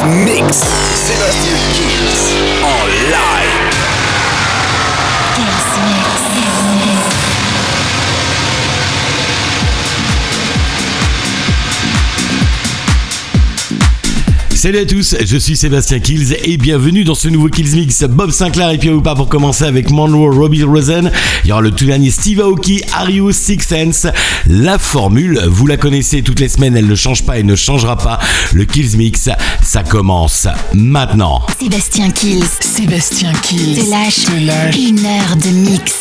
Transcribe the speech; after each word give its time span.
Mix. 0.00 1.71
Salut 14.62 14.78
à 14.78 14.86
tous, 14.86 15.16
je 15.20 15.36
suis 15.36 15.56
Sébastien 15.56 15.98
Kills 15.98 16.36
et 16.44 16.56
bienvenue 16.56 17.02
dans 17.02 17.16
ce 17.16 17.26
nouveau 17.26 17.48
Kills 17.48 17.74
Mix. 17.74 18.04
Bob 18.04 18.30
Sinclair 18.30 18.70
et 18.70 18.78
Pierre 18.78 19.02
pas 19.02 19.16
pour 19.16 19.28
commencer 19.28 19.64
avec 19.64 19.90
Monroe 19.90 20.32
Robbie 20.32 20.62
Rosen. 20.62 21.10
Il 21.42 21.48
y 21.48 21.52
aura 21.52 21.62
le 21.62 21.72
tout 21.72 21.84
dernier 21.84 22.12
Steve 22.12 22.38
Aoki, 22.38 22.80
Arius 22.92 23.34
Six 23.34 23.58
Sense. 23.58 24.06
La 24.46 24.78
formule, 24.78 25.40
vous 25.48 25.66
la 25.66 25.76
connaissez 25.76 26.22
toutes 26.22 26.38
les 26.38 26.48
semaines, 26.48 26.76
elle 26.76 26.86
ne 26.86 26.94
change 26.94 27.24
pas 27.24 27.40
et 27.40 27.42
ne 27.42 27.56
changera 27.56 27.96
pas. 27.98 28.20
Le 28.54 28.64
Kills 28.64 28.96
Mix, 28.96 29.30
ça 29.64 29.82
commence 29.82 30.46
maintenant. 30.74 31.42
Sébastien 31.58 32.12
Kills. 32.12 32.44
Sébastien 32.60 33.32
Kills. 33.42 33.82
Te 33.82 33.90
lâche, 33.90 34.26
Te 34.26 34.46
lâche. 34.46 34.76
une 34.76 35.04
heure 35.04 35.36
de 35.42 35.70
mix. 35.70 35.92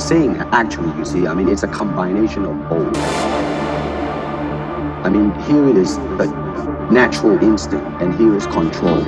Saying, 0.00 0.36
actually, 0.52 0.96
you 0.98 1.04
see, 1.04 1.26
I 1.26 1.34
mean, 1.34 1.48
it's 1.48 1.62
a 1.62 1.68
combination 1.68 2.44
of 2.44 2.68
both. 2.68 2.96
I 5.04 5.08
mean, 5.08 5.32
here 5.42 5.68
it 5.68 5.76
is 5.76 5.96
a 5.96 6.26
natural 6.90 7.42
instinct, 7.42 7.86
and 8.02 8.14
here 8.14 8.34
is 8.34 8.46
control. 8.46 9.04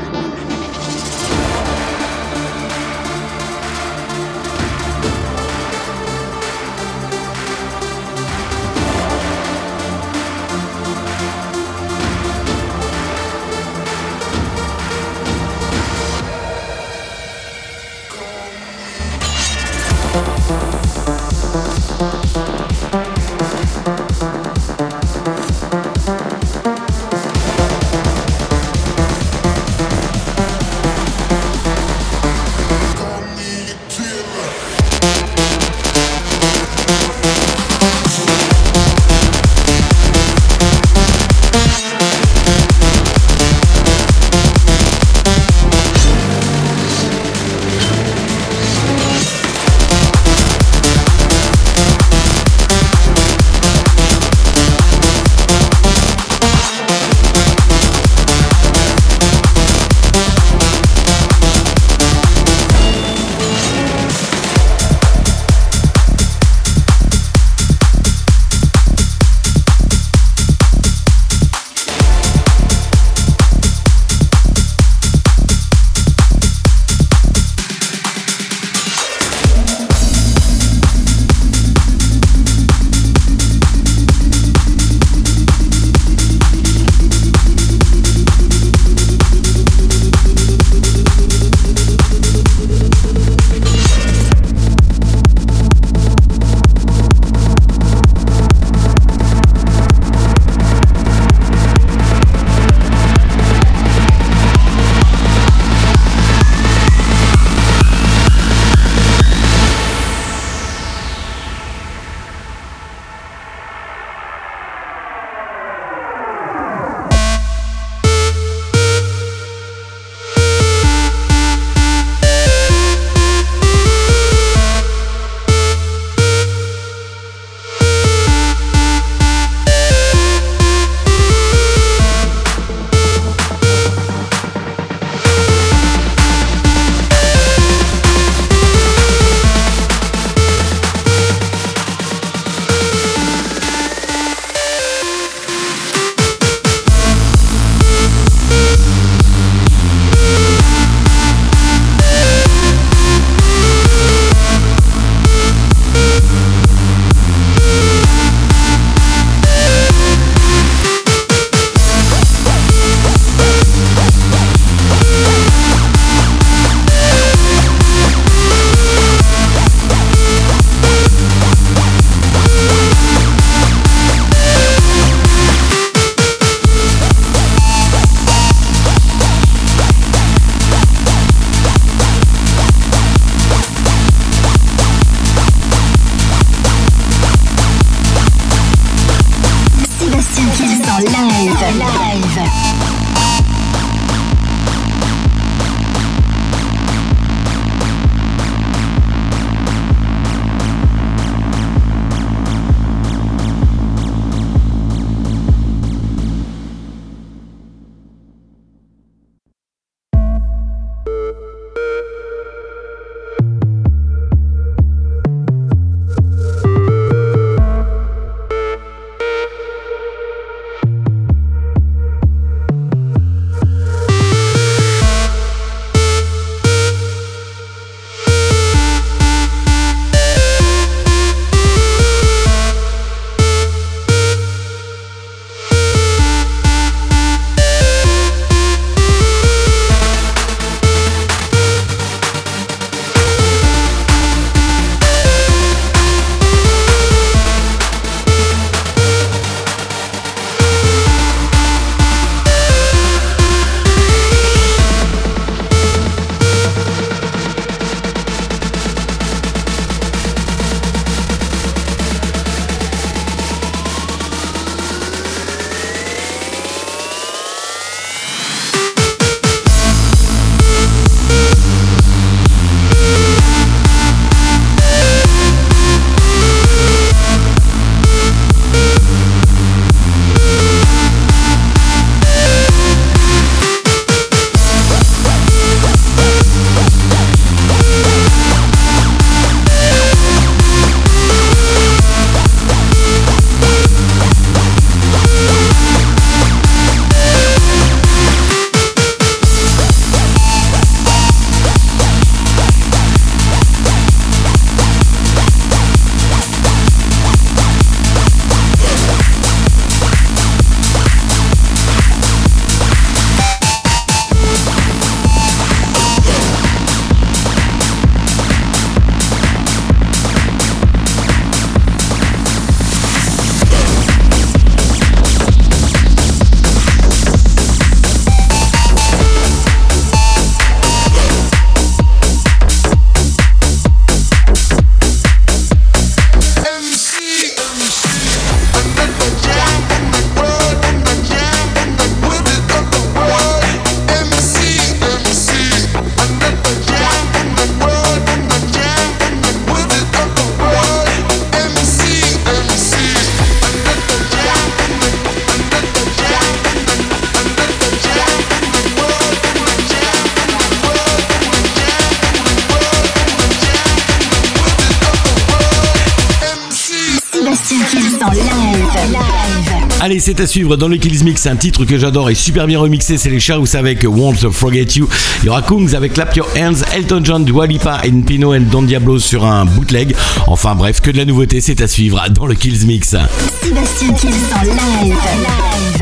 Allez, 370.13 370.21
c'est 370.21 370.41
à 370.43 370.47
suivre 370.47 370.77
dans 370.77 370.89
le 370.89 370.99
Kills 370.99 371.25
Mix, 371.25 371.47
un 371.47 371.57
titre 371.57 371.87
que 371.87 371.97
j'adore 371.97 372.29
et 372.29 372.35
super 372.35 372.67
bien 372.67 372.79
remixé, 372.79 373.17
c'est 373.17 373.31
les 373.31 373.41
Charous 373.41 373.75
avec 373.75 374.05
Won't 374.05 374.51
Forget 374.51 374.85
You. 374.97 375.09
Il 375.43 375.47
y 375.47 375.49
aura 375.49 375.63
Kungs 375.63 375.95
avec 375.95 376.13
Clap 376.13 376.37
Your 376.37 376.47
Hands, 376.55 376.85
Elton 376.95 377.23
John, 377.25 377.47
Dua 377.47 377.67
Lipa 377.67 377.99
et 378.05 378.13
Pino 378.13 378.53
and 378.53 378.67
Don 378.71 378.83
Diablo 378.83 379.19
sur 379.19 379.47
un 379.47 379.65
bootleg. 379.65 380.15
Enfin 380.49 380.75
bref, 380.75 381.01
que 381.01 381.11
de 381.11 381.17
la 381.17 381.25
nouveauté, 381.25 381.63
c'est 381.63 381.81
à 381.81 381.89
suivre 381.89 382.23
dans 382.29 382.45
le 382.45 382.55
Kills 382.55 382.85
Mix. 382.87 383.17
Sébastien 383.63 384.13
Kills 384.13 384.35
live. 384.65 386.02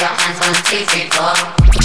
your 0.00 0.08
hands 0.08 0.40
one, 0.40 0.54
two, 0.64 0.84
three, 0.86 1.08
four. 1.10 1.75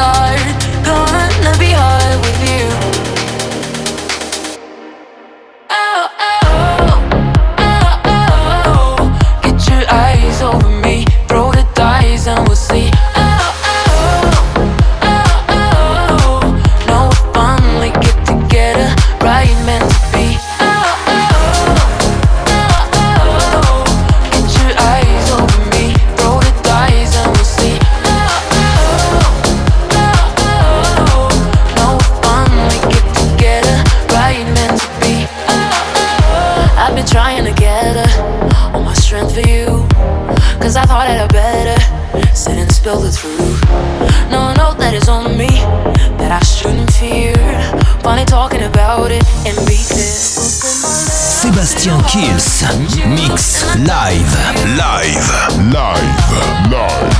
estoy 0.00 0.29
live. 53.86 54.34
Live. 54.76 55.72
Live. 55.72 56.70
Live. 56.70 57.19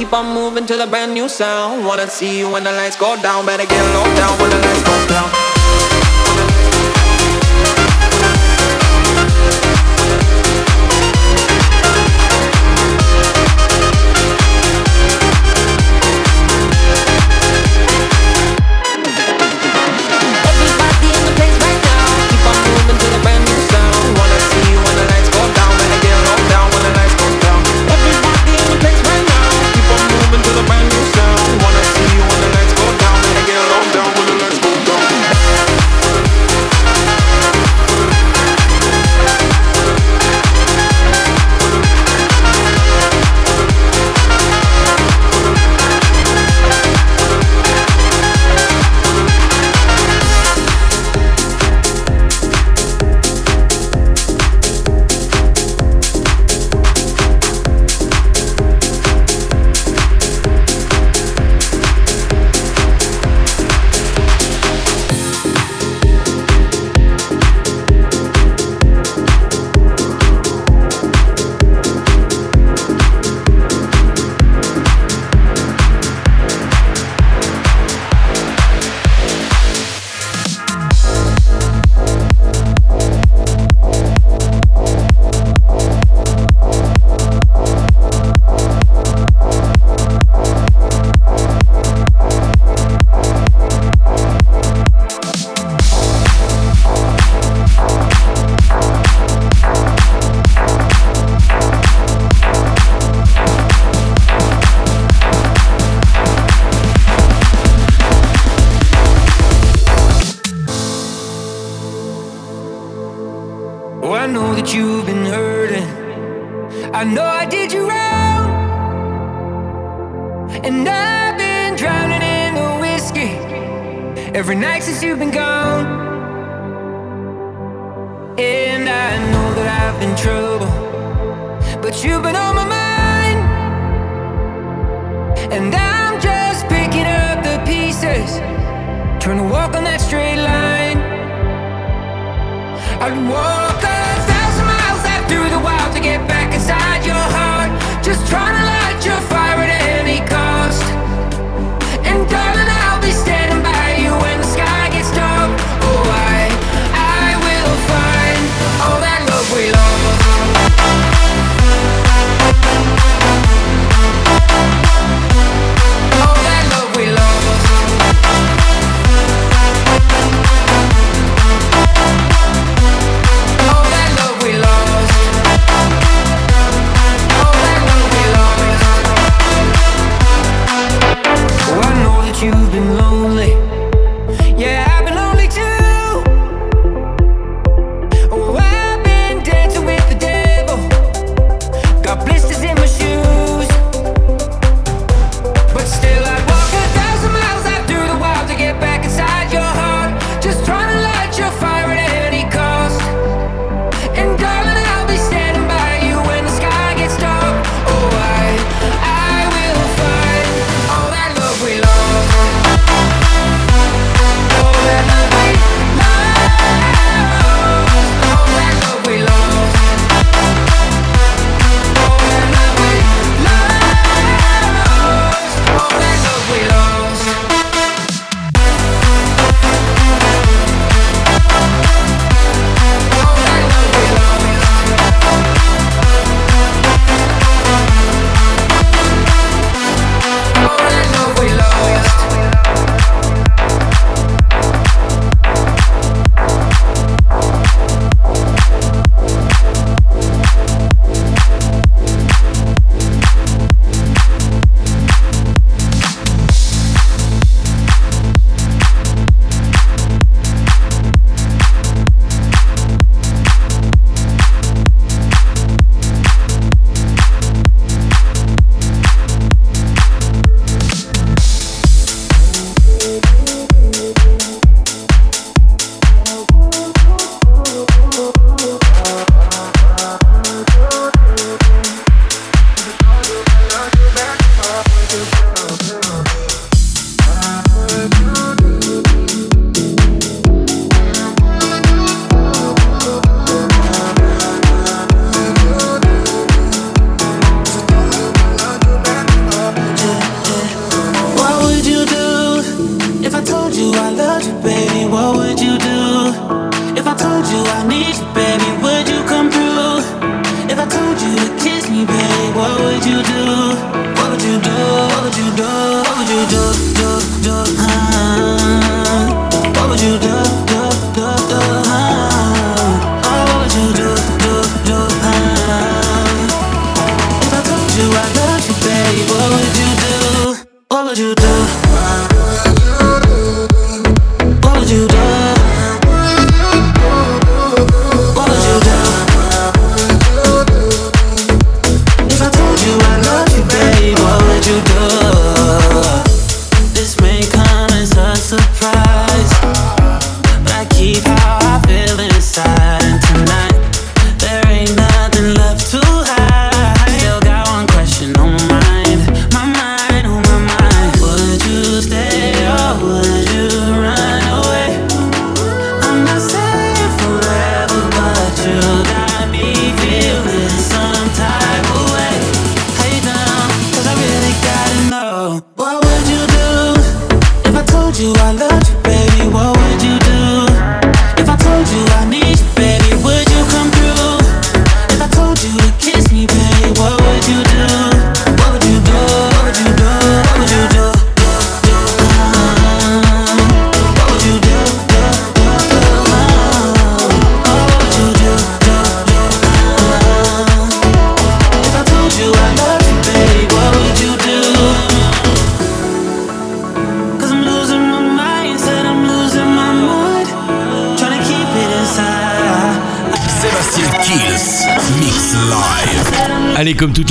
Keep 0.00 0.14
on 0.14 0.32
moving 0.34 0.64
to 0.64 0.78
the 0.78 0.86
brand 0.86 1.12
new 1.12 1.28
sound. 1.28 1.84
Wanna 1.84 2.08
see 2.08 2.38
you 2.38 2.50
when 2.50 2.64
the 2.64 2.72
lights 2.72 2.96
go 2.96 3.20
down. 3.20 3.44
Better 3.44 3.66
get 3.66 3.84
low 3.94 4.04
down 4.14 4.40
when 4.40 4.48
the 4.48 4.56
lights 4.56 4.82
go 4.82 5.06
down. 5.08 5.39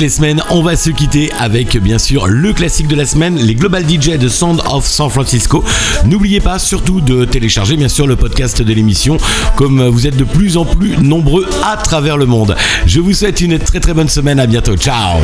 les 0.00 0.08
semaines, 0.08 0.42
on 0.48 0.62
va 0.62 0.76
se 0.76 0.88
quitter 0.88 1.30
avec 1.38 1.76
bien 1.76 1.98
sûr 1.98 2.26
le 2.26 2.54
classique 2.54 2.88
de 2.88 2.96
la 2.96 3.04
semaine, 3.04 3.36
les 3.36 3.54
Global 3.54 3.84
DJ 3.86 4.16
de 4.18 4.28
Sound 4.28 4.62
of 4.70 4.86
San 4.86 5.10
Francisco. 5.10 5.62
N'oubliez 6.06 6.40
pas 6.40 6.58
surtout 6.58 7.02
de 7.02 7.26
télécharger 7.26 7.76
bien 7.76 7.88
sûr 7.88 8.06
le 8.06 8.16
podcast 8.16 8.62
de 8.62 8.72
l'émission, 8.72 9.18
comme 9.56 9.86
vous 9.88 10.06
êtes 10.06 10.16
de 10.16 10.24
plus 10.24 10.56
en 10.56 10.64
plus 10.64 10.96
nombreux 10.98 11.46
à 11.64 11.76
travers 11.76 12.16
le 12.16 12.24
monde. 12.24 12.56
Je 12.86 13.00
vous 13.00 13.12
souhaite 13.12 13.42
une 13.42 13.58
très 13.58 13.80
très 13.80 13.92
bonne 13.92 14.08
semaine, 14.08 14.40
à 14.40 14.46
bientôt, 14.46 14.76
ciao. 14.76 15.18